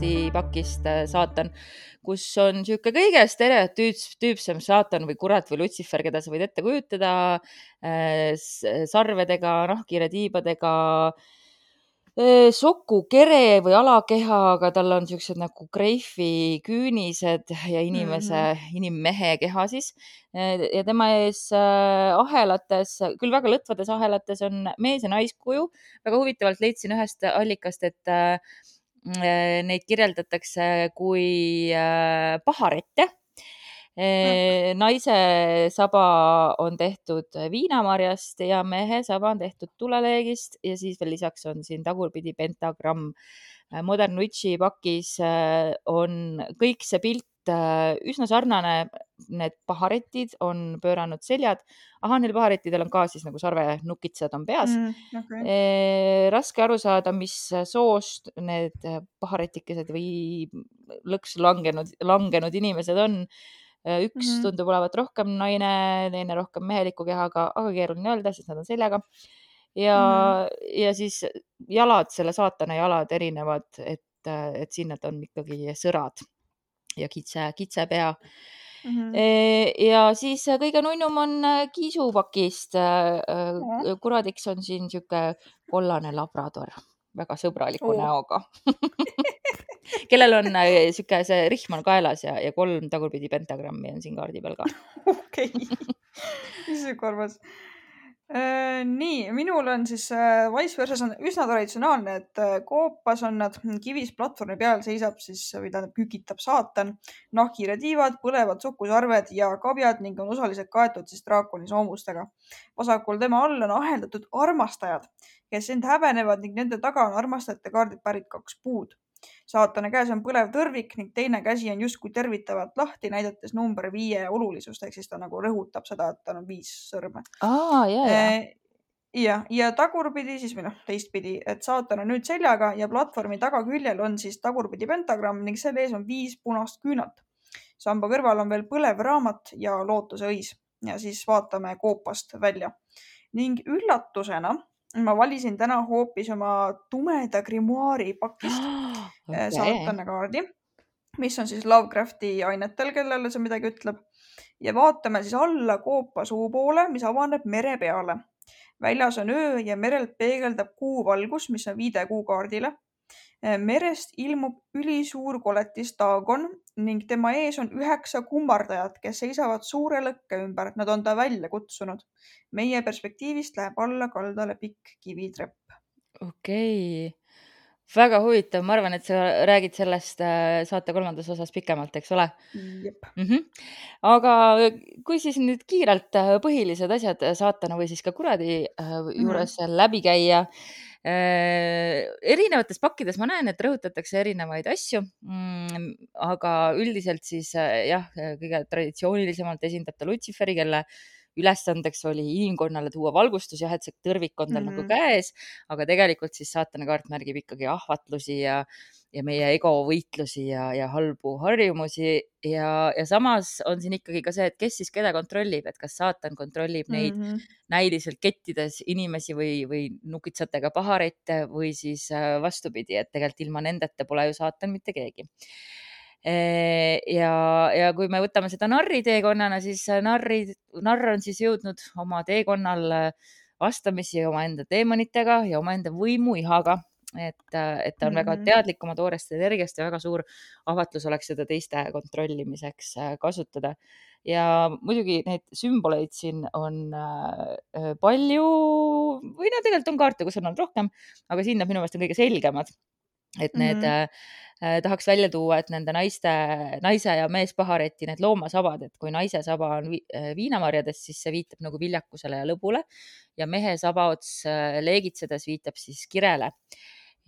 kaardipakist 0.00 0.86
äh, 0.88 1.04
saatan, 1.08 1.50
kus 2.04 2.24
on 2.40 2.62
niisugune 2.62 2.94
kõige 2.96 3.24
stereotüüpsem 3.28 4.60
saatan 4.64 5.04
või 5.08 5.18
kurat 5.20 5.50
või 5.50 5.64
Lutsifer, 5.64 6.02
keda 6.02 6.22
sa 6.22 6.32
võid 6.32 6.46
ette 6.46 6.64
kujutada, 6.64 7.12
äh, 7.84 8.32
sarvedega, 8.88 9.66
nahkhiire 9.74 10.08
tiibadega 10.12 10.72
Soku 12.52 13.04
kere 13.08 13.62
või 13.62 13.72
alakeha, 13.78 14.38
aga 14.56 14.72
tal 14.74 14.90
on 14.92 15.06
siuksed 15.06 15.38
nagu 15.38 15.68
Greifi 15.72 16.58
küünised 16.66 17.52
ja 17.70 17.80
inimese 17.86 18.34
mm, 18.34 18.58
-hmm. 18.58 18.76
inimmehe 18.76 19.36
keha 19.38 19.66
siis. 19.70 19.94
ja 20.34 20.82
tema 20.84 21.06
ees 21.22 21.46
ahelates, 21.54 22.98
küll 23.20 23.30
väga 23.30 23.48
lõtvades 23.54 23.88
ahelates 23.88 24.42
on 24.42 24.68
mees 24.76 25.06
ja 25.06 25.08
naiskuju. 25.08 25.70
väga 26.04 26.16
huvitavalt 26.16 26.60
leidsin 26.60 26.92
ühest 26.98 27.24
allikast, 27.24 27.84
et 27.84 28.10
neid 29.04 29.86
kirjeldatakse 29.88 30.90
kui 30.94 31.70
paharette 32.44 33.08
Mm. 34.00 34.78
naise 34.78 35.14
saba 35.74 36.54
on 36.62 36.76
tehtud 36.78 37.26
viinamarjast 37.50 38.40
ja 38.46 38.62
mehe 38.64 39.02
saba 39.02 39.32
on 39.34 39.40
tehtud 39.42 39.68
tuleleegist 39.76 40.56
ja 40.64 40.76
siis 40.78 40.96
veel 41.00 41.10
lisaks 41.16 41.44
on 41.50 41.64
siin 41.66 41.82
tagurpidi 41.84 42.32
pentagramm. 42.38 43.10
Modern 43.82 44.16
Witchi 44.18 44.56
pakis 44.58 45.16
on 45.86 46.40
kõik 46.58 46.86
see 46.86 47.02
pilt 47.02 47.26
üsna 48.12 48.28
sarnane. 48.30 48.74
Need 49.28 49.56
paharetid 49.68 50.32
on 50.40 50.78
pööranud 50.82 51.20
seljad. 51.22 51.60
ahah, 52.00 52.18
neil 52.22 52.32
paharetidel 52.32 52.86
on 52.86 52.90
ka 52.90 53.04
siis 53.12 53.26
nagu 53.26 53.38
sarvenukitsed 53.38 54.32
on 54.34 54.46
peas 54.48 54.70
mm,. 54.72 55.18
Okay. 55.20 56.30
raske 56.32 56.62
aru 56.64 56.78
saada, 56.80 57.12
mis 57.12 57.34
soost 57.68 58.32
need 58.40 58.88
paharetikesed 59.20 59.92
või 59.92 60.48
lõksu 61.04 61.42
langenud, 61.44 61.92
langenud 62.00 62.56
inimesed 62.56 62.96
on 62.96 63.20
Äh, 63.80 64.02
üks 64.04 64.26
mm 64.26 64.32
-hmm. 64.32 64.42
tundub 64.44 64.68
olevat 64.68 64.94
rohkem 64.94 65.28
naine, 65.40 66.10
teine 66.12 66.34
rohkem 66.36 66.66
meheliku 66.68 67.04
kehaga, 67.04 67.46
aga 67.56 67.70
keeruline 67.72 68.10
öelda, 68.12 68.32
sest 68.32 68.48
nad 68.48 68.58
on 68.60 68.64
seljaga. 68.64 69.00
ja 69.74 69.96
mm, 69.96 70.10
-hmm. 70.12 70.80
ja 70.82 70.94
siis 70.94 71.24
jalad, 71.68 72.10
selle 72.10 72.32
saatana 72.32 72.74
jalad 72.74 73.12
erinevad, 73.12 73.68
et, 73.78 74.02
et 74.54 74.72
siin 74.72 74.88
nad 74.88 75.04
on 75.04 75.22
ikkagi 75.22 75.72
sõrad 75.78 76.26
ja 76.96 77.08
kitse, 77.08 77.52
kitse 77.56 77.86
pea 77.86 78.12
mm. 78.84 78.90
-hmm. 78.90 79.82
ja 79.86 80.14
siis 80.14 80.46
kõige 80.48 80.82
nunnum 80.82 81.16
on 81.16 81.42
kiisupakist. 81.74 82.74
Mm 82.74 83.60
-hmm. 83.60 83.98
kuradiks 84.00 84.46
on 84.46 84.62
siin 84.62 84.82
niisugune 84.82 85.34
kollane 85.70 86.12
labrador, 86.12 86.70
väga 87.16 87.36
sõbraliku 87.36 87.94
oh. 87.94 87.98
näoga 87.98 88.42
kellel 90.10 90.32
on 90.38 90.52
sihuke 90.94 91.22
see 91.24 91.48
rihm 91.52 91.78
on 91.78 91.82
kaelas 91.86 92.24
ja, 92.24 92.36
ja 92.40 92.52
kolm 92.52 92.88
tagurpidi 92.92 93.28
pentagrammi 93.32 93.92
on 93.94 94.02
siin 94.02 94.16
kaardi 94.16 94.42
peal 94.44 94.56
ka. 94.58 94.68
okei, 95.14 95.50
issand 96.72 97.04
armas 97.10 97.38
äh,. 97.38 97.69
Nii, 98.30 99.32
minul 99.34 99.66
on 99.66 99.86
siis 99.86 100.04
äh, 100.14 100.46
Wise 100.54 100.78
versus 100.78 101.00
on 101.02 101.10
üsna 101.26 101.48
traditsionaalne, 101.50 102.14
et 102.20 102.38
äh, 102.38 102.52
koopas 102.66 103.24
on 103.26 103.40
nad 103.42 103.56
kivis 103.82 104.12
platvormi 104.14 104.54
peal 104.60 104.84
seisab 104.86 105.18
siis 105.18 105.42
või 105.56 105.72
tähendab 105.72 105.96
kükitab 105.96 106.38
saatan, 106.38 106.92
nahkhiire 107.34 107.74
tiivad, 107.82 108.20
põlevad 108.22 108.62
sukusarved 108.62 109.32
ja 109.34 109.50
kabjad 109.62 110.04
ning 110.04 110.20
on 110.22 110.30
osaliselt 110.36 110.70
kaetud 110.70 111.10
siis 111.10 111.26
draakoni 111.26 111.66
soomustega. 111.68 112.28
vasakul 112.78 113.18
tema 113.18 113.42
all 113.44 113.66
on 113.66 113.76
aheldatud 113.80 114.30
armastajad, 114.32 115.10
kes 115.50 115.70
end 115.74 115.90
häbenevad 115.90 116.46
ning 116.46 116.54
nende 116.54 116.78
taga 116.78 117.08
on 117.10 117.18
armastajate 117.18 117.74
kaardilt 117.74 118.02
pärit 118.02 118.28
kaks 118.30 118.60
puud 118.62 118.94
saatana 119.46 119.90
käes 119.90 120.10
on 120.10 120.22
põlev 120.24 120.52
tõrvik 120.54 120.96
ning 120.98 121.12
teine 121.14 121.42
käsi 121.42 121.70
on 121.72 121.80
justkui 121.80 122.12
tervitavalt 122.14 122.76
lahti, 122.76 123.10
näidates 123.10 123.54
number 123.54 123.90
viie 123.92 124.28
olulisust 124.28 124.82
ehk 124.86 124.94
siis 124.94 125.08
ta 125.08 125.18
nagu 125.18 125.42
rõhutab 125.42 125.86
seda, 125.88 126.10
et 126.14 126.24
tal 126.24 126.40
on 126.42 126.48
viis 126.48 126.70
sõrme. 126.90 127.24
aa, 127.42 127.84
ja, 127.90 128.06
ja 128.06 128.22
eh, 128.30 128.48
ja, 129.14 129.40
ja 129.50 129.72
tagurpidi 129.76 130.38
siis 130.38 130.54
või 130.56 130.68
noh, 130.68 130.76
teistpidi, 130.86 131.38
et 131.46 131.66
saatan 131.66 132.04
on 132.04 132.12
nüüd 132.14 132.26
seljaga 132.26 132.72
ja 132.78 132.88
platvormi 132.88 133.38
tagaküljel 133.42 134.00
on 134.00 134.18
siis 134.18 134.40
tagurpidi 134.40 134.86
pentagramm 134.86 135.44
ning 135.44 135.58
selle 135.58 135.84
ees 135.84 135.94
on 135.96 136.06
viis 136.06 136.38
punast 136.38 136.80
küünalt. 136.84 137.24
samba 137.78 138.08
kõrval 138.08 138.42
on 138.42 138.48
veel 138.48 138.66
põlev 138.68 138.98
raamat 139.00 139.54
ja 139.56 139.78
lootuse 139.84 140.26
õis 140.28 140.54
ja 140.86 140.98
siis 140.98 141.22
vaatame 141.26 141.76
koopast 141.80 142.34
välja 142.40 142.70
ning 143.32 143.60
üllatusena 143.66 144.54
ma 144.96 145.16
valisin 145.16 145.56
täna 145.56 145.82
hoopis 145.86 146.30
oma 146.30 146.72
tumeda 146.90 147.42
grimoaari 147.42 148.14
pakist 148.20 148.62
okay. 149.28 149.50
saatana 149.50 150.04
kaardi, 150.04 150.42
mis 151.18 151.38
on 151.38 151.48
siis 151.48 151.66
Lovecrafti 151.66 152.44
ainetel, 152.44 152.92
kellele 152.92 153.30
see 153.30 153.42
midagi 153.42 153.70
ütleb. 153.70 154.02
ja 154.60 154.74
vaatame 154.74 155.22
siis 155.22 155.34
alla 155.34 155.78
koopa 155.78 156.24
suu 156.24 156.50
poole, 156.50 156.88
mis 156.88 157.04
avaneb 157.04 157.44
mere 157.44 157.76
peale. 157.78 158.16
väljas 158.82 159.18
on 159.18 159.30
öö 159.30 159.58
ja 159.58 159.76
merelt 159.76 160.18
peegeldab 160.18 160.74
kuu 160.76 161.04
valgus, 161.04 161.50
mis 161.50 161.68
on 161.68 161.76
viide 161.76 162.06
kuukaardile 162.06 162.72
Äh, 162.72 162.89
merest 163.40 164.12
ilmub 164.20 164.58
ülisuur 164.76 165.40
koletis 165.42 165.94
Dagon 165.98 166.48
ning 166.84 167.06
tema 167.08 167.32
ees 167.36 167.58
on 167.60 167.70
üheksa 167.76 168.22
kummardajat, 168.28 168.98
kes 169.02 169.22
seisavad 169.24 169.64
suure 169.66 170.02
lõkke 170.04 170.40
ümber. 170.44 170.72
Nad 170.76 170.88
on 170.92 171.04
ta 171.04 171.16
välja 171.16 171.48
kutsunud. 171.52 172.04
meie 172.52 172.82
perspektiivist 172.82 173.56
läheb 173.56 173.78
alla 173.78 174.08
kaldale 174.10 174.56
pikk 174.58 174.96
kivitrepp. 175.00 175.56
okei 176.20 177.06
okay., 177.06 177.16
väga 177.96 178.20
huvitav, 178.22 178.62
ma 178.62 178.74
arvan, 178.76 178.94
et 178.94 179.04
sa 179.06 179.14
räägid 179.46 179.74
sellest 179.74 180.20
äh, 180.22 180.62
saate 180.66 180.92
kolmandas 180.92 181.28
osas 181.30 181.50
pikemalt, 181.52 181.96
eks 181.96 182.12
ole? 182.12 182.28
mm. 182.54 183.24
-hmm. 183.24 183.44
aga 184.02 184.34
kui 185.04 185.18
siis 185.18 185.38
nüüd 185.38 185.64
kiirelt 185.66 186.14
äh, 186.14 186.36
põhilised 186.42 186.90
asjad 186.90 187.24
saatana 187.34 187.78
või 187.78 187.88
siis 187.88 188.02
ka 188.02 188.12
kuradi 188.12 188.66
juures 189.16 189.58
mm 189.58 189.64
-hmm. 189.64 189.76
läbi 189.76 190.02
käia 190.02 190.46
Äh, 190.46 190.89
erinevates 191.00 192.80
pakkides 192.80 193.16
ma 193.20 193.30
näen, 193.30 193.48
et 193.48 193.62
rõhutatakse 193.64 194.18
erinevaid 194.20 194.66
asju 194.68 195.00
mm,. 195.00 196.10
aga 196.28 196.52
üldiselt 196.76 197.24
siis 197.24 197.54
äh, 197.56 197.86
jah, 197.88 198.10
kõige 198.40 198.66
traditsioonilisemalt 198.68 199.64
esindab 199.64 199.96
ta 199.96 200.08
Lutsiferi, 200.08 200.58
kelle 200.58 200.84
ülesandeks 201.38 202.04
oli 202.10 202.24
inimkonnale 202.36 202.90
tuua 202.90 203.12
valgustus, 203.14 203.60
jah, 203.62 203.72
et 203.74 203.86
see 203.86 203.94
tõrvik 204.06 204.34
on 204.36 204.50
tal 204.50 204.62
mm 204.62 204.68
-hmm. 204.68 204.70
nagu 204.70 204.82
mm-hmm. 204.82 205.10
käes, 205.10 205.34
aga 205.68 205.86
tegelikult 205.86 206.34
siis 206.34 206.52
saatana 206.56 206.86
kaart 206.88 207.10
märgib 207.12 207.36
ikkagi 207.42 207.68
ahvatlusi 207.70 208.40
ja 208.40 208.64
ja 209.10 209.24
meie 209.26 209.46
ego 209.56 209.72
võitlusi 209.86 210.44
ja, 210.52 210.68
ja 210.76 210.86
halbu 210.92 211.32
harjumusi 211.42 212.12
ja, 212.46 212.68
ja 212.94 213.04
samas 213.08 213.56
on 213.66 213.82
siin 213.82 213.96
ikkagi 213.98 214.22
ka 214.22 214.34
see, 214.34 214.46
et 214.52 214.56
kes 214.60 214.76
siis 214.80 214.92
keda 214.94 215.10
kontrollib, 215.16 215.66
et 215.66 215.78
kas 215.80 215.96
saatan 215.98 216.38
kontrollib 216.38 216.88
neid 216.94 217.16
mm 217.16 217.24
-hmm. 217.24 217.56
näiliselt 217.74 218.20
kettides 218.22 218.80
inimesi 218.86 219.34
või, 219.34 219.66
või 219.66 219.82
nukitsatega 220.14 220.70
paharette 220.70 221.42
või 221.50 221.72
siis 221.74 222.06
äh, 222.14 222.38
vastupidi, 222.42 222.96
et 222.96 223.10
tegelikult 223.10 223.46
ilma 223.46 223.60
nendeta 223.66 224.06
pole 224.06 224.28
ju 224.30 224.38
saatan 224.38 224.70
mitte 224.70 224.94
keegi 224.94 225.26
ja, 226.24 227.34
ja 227.72 227.92
kui 227.96 228.08
me 228.12 228.20
võtame 228.20 228.50
seda 228.52 228.68
narri 228.68 229.00
teekonnana, 229.02 229.60
siis 229.64 229.86
narri, 230.04 230.42
narr 230.84 231.14
on 231.14 231.22
siis 231.24 231.40
jõudnud 231.40 231.80
oma 232.02 232.20
teekonnal 232.28 233.12
vastamisi 233.60 234.24
omaenda 234.28 234.66
teemonitega 234.68 235.42
ja 235.48 235.60
omaenda 235.60 235.92
võimuihaga 235.92 236.76
et, 237.18 237.54
äh, 237.54 237.80
et 237.86 237.96
ta 237.98 238.06
on 238.06 238.12
mm 238.12 238.18
-hmm. 238.18 238.26
väga 238.26 238.44
teadlik 238.44 238.84
oma 238.84 238.94
toorest 238.94 239.32
energiast 239.32 239.78
ja 239.78 239.84
väga 239.84 239.98
suur 239.98 240.22
ahvatlus 240.66 241.06
oleks 241.06 241.26
seda 241.26 241.46
teiste 241.46 241.84
kontrollimiseks 241.92 242.96
äh, 242.96 243.18
kasutada. 243.18 243.74
ja 244.24 244.70
muidugi 244.82 245.22
neid 245.26 245.40
sümboleid 245.52 246.12
siin 246.12 246.44
on 246.52 246.92
äh, 246.94 247.94
palju 248.00 248.44
või 249.22 249.48
no 249.48 249.60
tegelikult 249.64 249.88
on 249.88 249.96
kaarte, 249.98 250.24
kus 250.24 250.36
on 250.36 250.46
olnud 250.46 250.58
rohkem, 250.58 250.90
aga 251.28 251.42
siin 251.42 251.58
nad 251.58 251.68
minu 251.68 251.80
meelest 251.80 251.96
on 251.96 252.02
kõige 252.02 252.14
selgemad. 252.14 252.66
Et 253.38 253.54
need 253.54 253.76
mm 253.76 253.82
-hmm. 253.82 254.08
äh, 254.62 254.82
tahaks 254.82 255.06
välja 255.06 255.28
tuua, 255.30 255.58
et 255.58 255.70
nende 255.70 255.92
naiste, 255.92 256.28
naise 256.82 257.16
ja 257.16 257.28
meespahareti 257.28 258.06
need 258.06 258.20
loomasabad, 258.20 258.82
et 258.82 258.94
kui 258.98 259.10
naise 259.10 259.42
saba 259.42 259.76
on 259.76 259.90
vi, 259.90 260.00
viinamarjades, 260.36 261.04
siis 261.04 261.22
see 261.22 261.32
viitab 261.32 261.60
nagu 261.60 261.78
viljakusele 261.78 262.36
ja 262.36 262.46
lõbule 262.46 262.82
ja 263.36 263.46
mehe 263.46 263.76
sabaots 263.76 264.42
leegitsedes 264.80 265.46
viitab 265.46 265.76
siis 265.76 266.06
kirele 266.06 266.50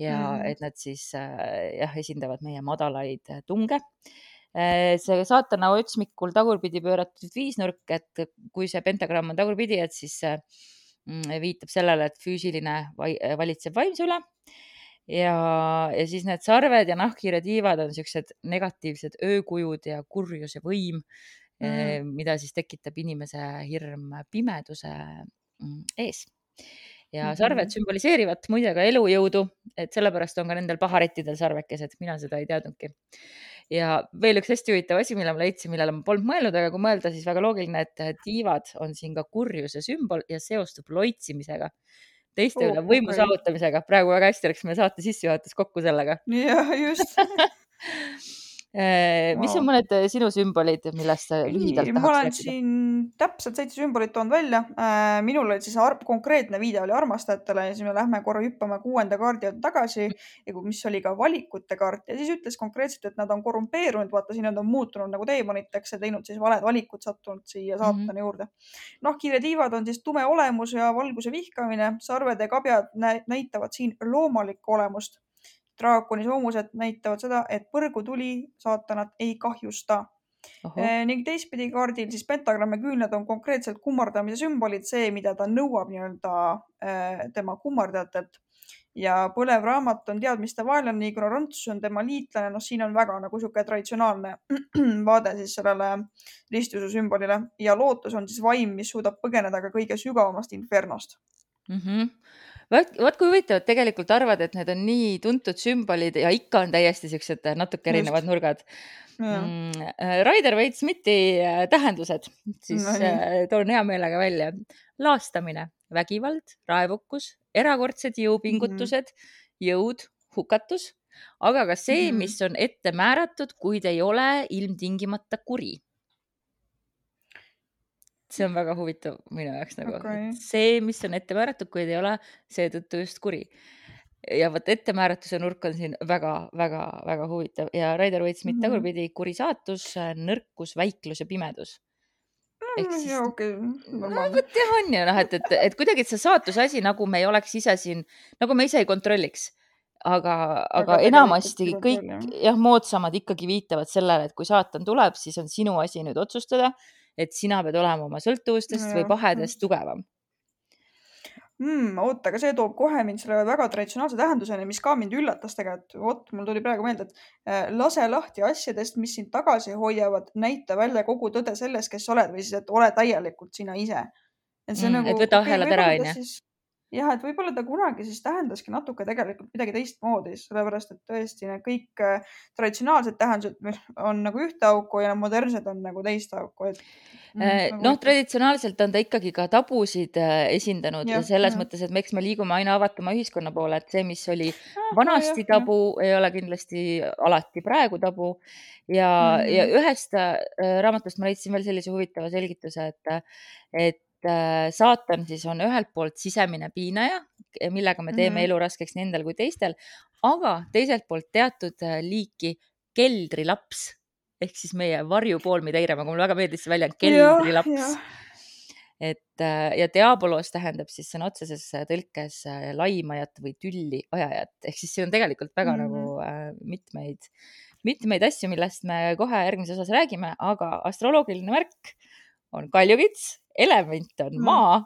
ja 0.00 0.18
mm. 0.18 0.44
et 0.50 0.62
nad 0.62 0.76
siis 0.78 1.10
äh, 1.18 1.78
jah, 1.80 1.96
esindavad 2.00 2.42
meie 2.44 2.62
madalaid 2.64 3.32
äh, 3.32 3.42
tunge 3.48 3.78
äh, 3.78 4.96
see 5.02 5.24
saatana 5.28 5.72
otsmikul 5.76 6.32
tagurpidi 6.34 6.82
pööratud 6.84 7.32
viisnurk, 7.34 7.82
et 7.92 8.26
kui 8.54 8.70
see 8.70 8.82
pentagramm 8.84 9.32
on 9.32 9.38
tagurpidi, 9.38 9.80
et 9.82 9.94
siis 9.96 10.18
mm, 10.24 11.38
viitab 11.42 11.72
sellele, 11.72 12.10
et 12.10 12.20
füüsiline 12.22 12.76
valitseb 12.96 13.76
vaimse 13.76 14.06
üle. 14.06 14.20
Ja, 15.10 15.36
ja 15.96 16.06
siis 16.08 16.26
need 16.28 16.44
sarved 16.44 16.88
ja 16.88 16.96
nahkhiire 16.98 17.42
tiivad 17.44 17.82
on 17.82 17.94
siuksed 17.94 18.34
negatiivsed 18.48 19.18
öökujud 19.24 19.90
ja 19.90 20.02
kurjus 20.08 20.56
ja 20.58 20.62
võim 20.64 21.02
mm., 21.62 22.14
mida 22.14 22.38
siis 22.38 22.54
tekitab 22.56 22.98
inimese 23.02 23.42
hirm 23.68 24.10
pimeduse 24.30 24.92
mm, 24.92 25.84
ees 26.02 26.24
ja 27.12 27.32
sarved 27.38 27.72
sümboliseerivad 27.72 28.48
muide 28.52 28.72
ka 28.76 28.84
elujõudu, 28.88 29.44
et 29.78 29.92
sellepärast 29.94 30.38
on 30.40 30.50
ka 30.50 30.56
nendel 30.56 30.78
paharittidel 30.80 31.36
sarvekesed, 31.38 31.98
mina 32.00 32.16
seda 32.20 32.40
ei 32.40 32.48
teadnudki. 32.48 32.92
ja 33.72 34.02
veel 34.20 34.40
üks 34.40 34.50
hästi 34.52 34.72
huvitav 34.72 35.00
asi, 35.00 35.16
mille 35.16 35.32
ma 35.32 35.40
leidsin, 35.44 35.70
millele 35.72 35.94
ma 35.96 36.02
polnud 36.06 36.26
mõelnud, 36.28 36.56
aga 36.56 36.72
kui 36.72 36.82
mõelda, 36.82 37.12
siis 37.12 37.26
väga 37.28 37.44
loogiline, 37.44 37.84
et 37.84 38.22
tiivad 38.24 38.72
on 38.84 38.96
siin 38.96 39.14
ka 39.16 39.24
kurjuse 39.24 39.84
sümbol 39.84 40.24
ja 40.28 40.40
seostub 40.42 40.90
loitsimisega 40.92 41.70
teiste 42.38 42.64
üle 42.66 42.84
võimu 42.84 43.10
okay. 43.10 43.20
saavutamisega. 43.22 43.82
praegu 43.88 44.14
väga 44.14 44.30
hästi 44.32 44.52
läks 44.52 44.64
meie 44.68 44.78
saate 44.78 45.04
sissejuhatus 45.04 45.58
kokku 45.58 45.84
sellega. 45.84 46.20
jah, 46.26 46.72
just 46.82 47.18
mis 49.36 49.52
on 49.58 49.66
mõned 49.68 49.90
äh, 49.92 50.06
sinu 50.08 50.30
sümbolid, 50.32 50.86
millest 50.96 51.28
sa 51.28 51.42
lühidalt 51.44 51.90
tahaks 51.92 51.92
rääkida? 51.92 52.00
ma 52.00 52.08
olen 52.08 52.32
siin 52.32 52.68
täpselt 53.20 53.58
seitse 53.58 53.82
sümbolit 53.82 54.14
toonud 54.14 54.32
välja. 54.32 54.62
Äh, 54.80 55.18
minul 55.26 55.50
oli 55.50 55.60
siis 55.60 55.76
konkreetne 56.08 56.60
viide 56.60 56.80
oli 56.80 56.94
armastajatele 56.96 57.66
ja 57.68 57.74
siis 57.76 57.84
me 57.84 57.92
lähme 57.94 58.22
korra 58.24 58.40
hüppame 58.40 58.78
kuuenda 58.80 59.18
kaardi 59.20 59.50
juurde 59.50 59.60
tagasi, 59.60 60.08
mis 60.62 60.80
oli 60.88 61.02
ka 61.04 61.12
valikute 61.18 61.76
kaart 61.76 62.08
ja 62.08 62.16
siis 62.16 62.30
ütles 62.32 62.56
konkreetselt, 62.56 63.10
et 63.12 63.20
nad 63.20 63.30
on 63.30 63.42
korrumpeerunud, 63.44 64.10
vaata 64.12 64.32
siin 64.32 64.48
nad 64.48 64.58
on 64.58 64.66
muutunud 64.66 65.12
nagu 65.12 65.26
teemoniteks 65.28 65.96
ja 65.96 65.98
teinud 65.98 66.24
siis 66.24 66.40
valed 66.40 66.64
valikud, 66.64 67.02
sattunud 67.04 67.44
siia 67.44 67.76
mhm. 67.76 67.84
saatana 67.84 68.02
mm 68.02 68.08
-hmm. 68.08 68.18
juurde. 68.24 68.46
nahkhiire 69.02 69.40
tiivad 69.40 69.72
on 69.72 69.84
siis 69.84 70.02
tume 70.02 70.24
olemus 70.24 70.72
ja 70.72 70.94
valguse 70.94 71.32
vihkamine, 71.32 71.96
sarved 72.00 72.40
ja 72.40 72.48
kabjad 72.48 72.88
näitavad 73.26 73.68
siin 73.72 73.96
loomalikku 74.00 74.72
olemust 74.72 75.20
draakoni 75.80 76.24
soomused 76.24 76.72
näitavad 76.78 77.22
seda, 77.22 77.44
et 77.48 77.68
põrgutuli 77.72 78.32
saatanat 78.62 79.14
ei 79.20 79.36
kahjusta. 79.40 80.04
Eh, 80.74 81.02
ning 81.06 81.22
teistpidi 81.26 81.68
kaardil 81.70 82.08
siis 82.10 82.24
pentagramm 82.26 82.74
ja 82.74 82.80
küünlad 82.82 83.12
on 83.14 83.26
konkreetselt 83.26 83.78
kummardamise 83.82 84.40
sümbolid, 84.42 84.86
see, 84.88 85.10
mida 85.14 85.36
ta 85.38 85.46
nõuab 85.46 85.92
nii-öelda 85.92 86.32
eh, 86.82 87.28
tema 87.34 87.54
kummardajatelt. 87.62 88.40
Ja 88.98 89.30
põlev 89.32 89.62
raamat 89.64 90.10
on 90.12 90.18
teadmiste 90.20 90.66
vaenlane, 90.68 91.06
ignorantsus 91.08 91.70
on 91.72 91.78
tema 91.80 92.02
liitlane, 92.04 92.50
noh, 92.52 92.60
siin 92.60 92.82
on 92.84 92.92
väga 92.92 93.14
nagu 93.22 93.38
niisugune 93.38 93.64
traditsionaalne 93.64 94.34
vaade 95.08 95.32
siis 95.38 95.54
sellele 95.56 95.92
ristuse 96.52 96.90
sümbolile. 96.92 97.38
Ja 97.62 97.78
lootus 97.78 98.18
on 98.18 98.28
siis 98.28 98.42
vaim, 98.44 98.74
mis 98.76 98.90
suudab 98.92 99.16
põgeneda 99.22 99.62
ka 99.64 99.72
kõige 99.72 99.96
sügavamast 100.00 100.52
infernost 100.58 101.16
mm. 101.68 101.80
-hmm 101.84 102.10
vot, 102.72 102.96
vot 103.04 103.18
kui 103.20 103.30
huvitav, 103.30 103.60
et 103.60 103.68
tegelikult 103.68 104.12
arvad, 104.14 104.42
et 104.44 104.56
need 104.56 104.70
on 104.72 104.82
nii 104.86 105.12
tuntud 105.24 105.60
sümbolid 105.60 106.18
ja 106.22 106.32
ikka 106.34 106.64
on 106.66 106.74
täiesti 106.74 107.10
siuksed 107.12 107.52
natuke 107.58 107.92
erinevad 107.92 108.22
Just. 108.22 108.30
nurgad. 108.30 108.64
Mm, 109.22 109.84
äh, 110.00 110.22
Raider 110.26 110.56
Waite-Smithi 110.58 111.16
äh, 111.44 111.60
tähendused, 111.70 112.26
siis 112.64 112.86
no, 112.86 112.94
äh, 112.96 113.44
toon 113.50 113.70
hea 113.70 113.82
meelega 113.86 114.18
välja. 114.18 114.50
laastamine, 115.02 115.68
vägivald, 115.92 116.56
raevukus, 116.68 117.32
erakordsed 117.54 118.18
jõupingutused 118.22 119.12
mm, 119.12 119.14
-hmm. 119.14 119.68
jõud, 119.68 120.04
hukatus, 120.36 120.92
aga 121.40 121.66
ka 121.70 121.76
see, 121.76 122.08
mhm. 122.08 122.18
mis 122.18 122.40
on 122.42 122.56
ette 122.56 122.92
määratud, 122.96 123.52
kuid 123.58 123.84
ei 123.84 124.00
ole 124.02 124.46
ilmtingimata 124.50 125.42
kuri 125.44 125.76
see 128.32 128.46
on 128.48 128.56
väga 128.56 128.74
huvitav 128.78 129.20
minu 129.34 129.52
jaoks 129.58 129.78
nagu 129.80 129.94
okay. 129.98 130.32
see, 130.38 130.80
mis 130.84 131.02
on 131.08 131.14
ette 131.18 131.36
määratud, 131.36 131.70
kuid 131.72 131.90
ei 131.90 131.98
ole 132.00 132.16
seetõttu 132.52 133.02
just 133.02 133.20
kuri. 133.24 133.44
ja 134.40 134.50
vot 134.54 134.68
ettemääratuse 134.74 135.40
nurk 135.42 135.64
on 135.68 135.78
siin 135.78 135.96
väga-väga-väga 136.08 137.30
huvitav 137.30 137.72
ja 137.76 137.96
Raider 138.00 138.22
Waite-Smith 138.24 138.56
mm 138.56 138.60
-hmm. 138.60 138.68
tagurpidi 138.68 139.08
kuri 139.14 139.34
saatus, 139.34 139.94
nõrkus, 140.16 140.76
väiklus 140.78 141.20
ja 141.20 141.26
pimedus 141.26 141.80
ehk 142.78 142.92
siis. 142.96 143.12
okei 143.20 143.54
okay.. 143.56 143.98
no 143.98 144.28
vot 144.34 144.56
jah, 144.56 144.70
on 144.78 144.94
ju 144.94 145.02
noh, 145.08 145.18
et, 145.24 145.34
et, 145.38 145.50
et 145.58 145.76
kuidagi, 145.78 146.04
et 146.04 146.12
see 146.12 146.20
saatuse 146.20 146.62
asi 146.62 146.82
nagu 146.84 147.06
me 147.06 147.22
ei 147.22 147.26
oleks 147.28 147.54
ise 147.58 147.76
siin, 147.80 148.04
nagu 148.42 148.56
me 148.56 148.68
ise 148.68 148.80
ei 148.82 148.88
kontrolliks. 148.88 149.50
aga, 150.04 150.34
aga, 150.34 150.96
aga 150.96 150.96
enamasti 151.06 151.68
kõik 151.82 152.08
jah, 152.42 152.56
moodsamad 152.58 153.14
ikkagi 153.14 153.46
viitavad 153.46 153.90
sellele, 153.90 154.26
et 154.26 154.34
kui 154.38 154.48
saatan 154.48 154.84
tuleb, 154.84 155.14
siis 155.18 155.38
on 155.38 155.50
sinu 155.52 155.76
asi 155.82 156.02
nüüd 156.02 156.18
otsustada 156.18 156.72
et 157.18 157.34
sina 157.36 157.62
pead 157.64 157.76
olema 157.76 158.08
oma 158.08 158.20
sõltuvustest 158.22 158.88
no, 158.88 158.96
või 158.98 159.06
pahedest 159.10 159.60
tugevam 159.60 160.02
mm,. 161.62 161.98
oota, 162.02 162.30
aga 162.30 162.40
see 162.42 162.54
toob 162.58 162.74
kohe 162.78 163.02
mind 163.06 163.22
selle 163.22 163.42
väga 163.46 163.68
traditsionaalse 163.72 164.18
tähenduseni, 164.18 164.66
mis 164.68 164.80
ka 164.84 164.94
mind 164.98 165.14
üllatas 165.18 165.56
tegelikult. 165.58 165.98
vot, 166.04 166.22
mul 166.36 166.48
tuli 166.48 166.62
praegu 166.64 166.86
meelde, 166.86 167.08
et 167.08 167.24
äh, 167.48 167.66
lase 167.76 168.06
lahti 168.10 168.44
asjadest, 168.46 168.98
mis 169.02 169.16
sind 169.18 169.30
tagasi 169.34 169.76
hoiavad, 169.78 170.32
näita 170.46 170.76
välja 170.78 171.04
kogu 171.08 171.32
tõde 171.34 171.54
sellest, 171.58 171.92
kes 171.92 172.08
sa 172.08 172.16
oled 172.16 172.32
või 172.34 172.46
siis, 172.46 172.62
et 172.62 172.72
ole 172.72 172.90
täielikult 172.96 173.52
sina 173.54 173.76
ise. 173.78 174.06
et 174.68 174.78
see 174.78 174.88
mm, 174.88 174.98
nagu. 174.98 175.12
et 175.12 175.26
võta 175.26 175.42
ahelad 175.42 175.76
ära, 175.78 175.92
onju 175.98 176.16
jah, 176.92 177.12
et 177.14 177.22
võib-olla 177.24 177.52
ta 177.56 177.64
kunagi 177.66 178.04
siis 178.06 178.20
tähendaski 178.24 178.72
natuke 178.72 179.06
tegelikult 179.08 179.50
midagi 179.54 179.74
teistmoodi, 179.76 180.34
sellepärast 180.38 180.92
et 180.94 181.00
tõesti 181.08 181.48
need 181.48 181.64
kõik 181.64 182.02
äh, 182.04 182.34
traditsionaalsed 182.58 183.16
tähendused 183.20 183.80
on 184.08 184.22
nagu 184.26 184.42
ühte 184.44 184.68
auku 184.68 185.00
ja 185.04 185.14
modernsed 185.18 185.66
on 185.72 185.80
nagu 185.84 186.04
teist 186.04 186.34
auku, 186.36 186.68
et 186.70 186.82
mm, 186.82 187.40
äh, 187.40 187.62
nagu 187.70 187.86
noh, 187.86 187.98
traditsionaalselt 188.02 188.84
on 188.84 188.94
ta 188.94 189.02
ikkagi 189.02 189.32
ka 189.36 189.48
tabusid 189.52 190.20
äh, 190.20 190.44
esindanud 190.58 191.08
ja, 191.08 191.20
ja 191.20 191.24
selles 191.32 191.56
ja. 191.56 191.62
mõttes, 191.62 191.84
et 191.86 191.96
eks 192.02 192.16
me 192.16 192.24
liigume 192.24 192.56
aina 192.58 192.76
avatuma 192.76 193.16
ühiskonna 193.16 193.54
poole, 193.56 193.80
et 193.80 193.96
see, 193.96 194.04
mis 194.08 194.22
oli 194.32 194.52
ah, 194.52 194.92
vanasti 194.98 195.46
jah, 195.46 195.50
tabu, 195.54 195.80
ei 196.04 196.14
ole 196.18 196.32
kindlasti 196.34 196.86
alati 197.02 197.64
praegu 197.64 198.00
tabu 198.02 198.34
ja 198.90 199.08
mm, 199.08 199.48
-hmm. 199.48 199.52
ja 199.56 199.66
ühest 199.80 200.16
raamatust 200.84 201.22
ma 201.22 201.30
leidsin 201.30 201.56
veel 201.56 201.64
sellise 201.64 201.92
huvitava 201.94 202.28
selgituse, 202.32 202.92
et, 202.92 203.22
et 203.72 204.02
saatan 204.72 205.26
siis 205.26 205.44
on 205.50 205.60
ühelt 205.64 205.88
poolt 205.94 206.16
sisemine 206.16 206.70
piinaja, 206.74 207.20
millega 207.70 208.02
me 208.02 208.12
teeme 208.12 208.30
mm 208.30 208.36
-hmm. 208.38 208.44
elu 208.44 208.58
raskeks 208.58 208.94
nii 208.96 209.06
endal 209.06 209.24
kui 209.26 209.34
teistel, 209.34 209.74
aga 210.22 210.62
teiselt 210.72 211.06
poolt 211.08 211.28
teatud 211.34 211.82
äh, 211.82 212.00
liiki 212.04 212.56
keldrilaps 212.96 213.90
ehk 214.42 214.56
siis 214.58 214.74
meie 214.74 215.02
varjupool, 215.06 215.62
mida 215.62 215.78
eirame, 215.78 216.04
mulle 216.06 216.24
väga 216.24 216.34
meeldis 216.34 216.64
see 216.64 216.72
väljend 216.72 216.96
keldrilaps. 216.98 217.96
et 219.02 219.42
äh, 219.42 219.74
ja 219.78 219.88
diabolos 219.94 220.50
tähendab 220.54 220.90
siis 220.90 221.10
sõna 221.10 221.28
otseses 221.30 221.64
tõlkes 221.90 222.42
laimajat 222.78 223.42
või 223.42 223.54
tülli 223.58 224.02
ajajat, 224.14 224.54
ehk 224.64 224.78
siis 224.78 224.94
siin 224.94 225.06
on 225.08 225.14
tegelikult 225.14 225.52
väga 225.56 225.76
mm 225.76 225.84
-hmm. 225.84 225.90
nagu 225.90 226.20
äh, 226.22 226.50
mitmeid, 226.62 227.30
mitmeid 227.84 228.22
asju, 228.22 228.50
millest 228.50 228.84
me 228.84 229.14
kohe 229.18 229.44
järgmises 229.46 229.78
osas 229.78 229.94
räägime, 229.94 230.34
aga 230.38 230.80
astroloogiline 230.90 231.50
märk 231.50 231.94
on 232.52 232.70
kaljukits 232.70 233.41
element 233.58 234.26
on 234.26 234.36
mm. 234.36 234.44
maa, 234.44 234.78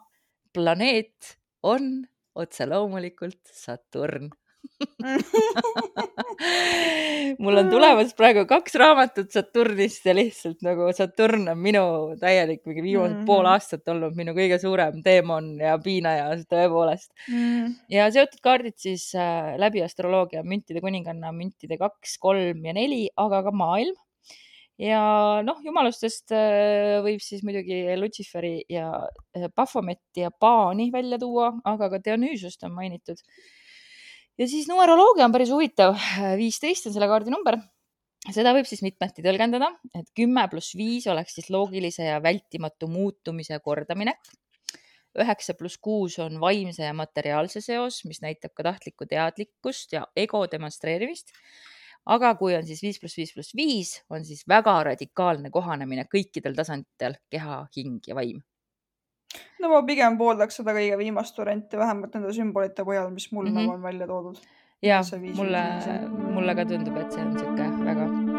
planeet 0.54 1.36
on 1.62 2.06
otse 2.36 2.66
loomulikult 2.68 3.40
Saturn 3.52 4.30
mul 7.42 7.58
on 7.60 7.68
tulemas 7.70 8.14
praegu 8.18 8.42
kaks 8.48 8.74
raamatut 8.80 9.32
Saturnist 9.32 10.06
ja 10.08 10.14
lihtsalt 10.16 10.62
nagu 10.66 10.88
Saturn 10.96 11.44
on 11.52 11.58
minu 11.62 11.82
täielik, 12.20 12.62
mingi 12.66 12.82
viimased 12.84 13.14
mm 13.14 13.20
-hmm. 13.20 13.28
pool 13.28 13.46
aastat 13.50 13.88
olnud 13.92 14.14
minu 14.18 14.32
kõige 14.36 14.58
suurem 14.62 14.94
teemon 15.06 15.44
ja 15.62 15.72
piinaja 15.82 16.24
tõepoolest 16.50 17.10
mm. 17.28 17.36
-hmm. 17.36 17.66
ja 17.96 18.02
seotud 18.12 18.40
kaardid 18.42 18.76
siis 18.76 19.14
äh, 19.14 19.56
läbi 19.60 19.82
astroloogia 19.82 20.42
müntide 20.42 20.80
kuninganna, 20.84 21.32
müntide 21.32 21.76
kaks, 21.78 22.18
kolm 22.18 22.64
ja 22.64 22.72
neli, 22.76 23.08
aga 23.16 23.42
ka 23.46 23.52
maailm 23.52 23.96
ja 24.80 25.00
noh, 25.44 25.60
jumalustest 25.64 26.32
äh, 26.36 26.98
võib 27.04 27.22
siis 27.24 27.42
muidugi 27.46 27.80
Lutsiferi 27.96 28.58
ja 28.72 28.90
äh, 29.36 29.48
Baphomet 29.56 30.20
ja 30.20 30.30
Paani 30.30 30.90
välja 30.92 31.18
tuua, 31.20 31.52
aga 31.64 31.88
ka 31.94 32.00
Dionüüsust 32.04 32.66
on 32.68 32.74
mainitud. 32.76 33.20
ja 34.36 34.48
siis 34.48 34.68
numeroloogia 34.68 35.24
on 35.24 35.32
päris 35.32 35.52
huvitav, 35.52 35.96
viisteist 36.36 36.88
on 36.88 36.96
selle 36.96 37.08
kaardi 37.08 37.32
number. 37.32 37.58
seda 38.26 38.52
võib 38.52 38.66
siis 38.68 38.82
mitmeti 38.84 39.24
tõlgendada, 39.24 39.70
et 39.94 40.10
kümme 40.16 40.44
pluss 40.52 40.76
viis 40.76 41.06
oleks 41.08 41.38
siis 41.38 41.48
loogilise 41.50 42.10
ja 42.10 42.20
vältimatu 42.22 42.88
muutumise 42.90 43.58
kordaminek. 43.64 44.20
üheksa 45.16 45.54
pluss 45.56 45.78
kuus 45.80 46.18
on 46.20 46.36
vaimse 46.40 46.84
ja 46.84 46.92
materiaalse 46.92 47.62
seos, 47.64 48.04
mis 48.04 48.20
näitab 48.20 48.52
ka 48.52 48.66
tahtlikku 48.68 49.08
teadlikkust 49.08 49.96
ja 49.96 50.04
ego 50.14 50.44
demonstreerimist 50.52 51.32
aga 52.06 52.34
kui 52.38 52.54
on 52.56 52.66
siis 52.66 52.82
viis 52.84 53.00
pluss 53.02 53.18
viis 53.18 53.32
pluss 53.34 53.56
viis, 53.56 53.94
on 54.10 54.24
siis 54.24 54.44
väga 54.48 54.76
radikaalne 54.90 55.50
kohanemine 55.54 56.06
kõikidel 56.12 56.54
tasanditel, 56.58 57.18
keha, 57.30 57.64
hing 57.76 58.06
ja 58.06 58.18
vaim. 58.18 58.42
no 59.60 59.72
ma 59.72 59.82
pigem 59.88 60.18
pooldaks 60.18 60.62
seda 60.62 60.76
kõige 60.76 60.98
viimast 61.02 61.38
varianti, 61.38 61.80
vähemalt 61.80 62.14
nende 62.14 62.32
sümbolite 62.36 62.86
põhjal, 62.86 63.10
mis 63.10 63.30
mul 63.32 63.50
mm 63.50 63.52
-hmm. 63.52 63.60
nagu 63.60 63.74
on 63.74 63.82
välja 63.82 64.06
toodud. 64.06 64.40
ja 64.82 65.02
mulle, 65.34 65.66
mulle 66.32 66.54
ka 66.54 66.64
tundub, 66.64 66.96
et 66.96 67.12
see 67.12 67.22
on 67.22 67.34
niisugune 67.34 67.84
väga 67.84 68.35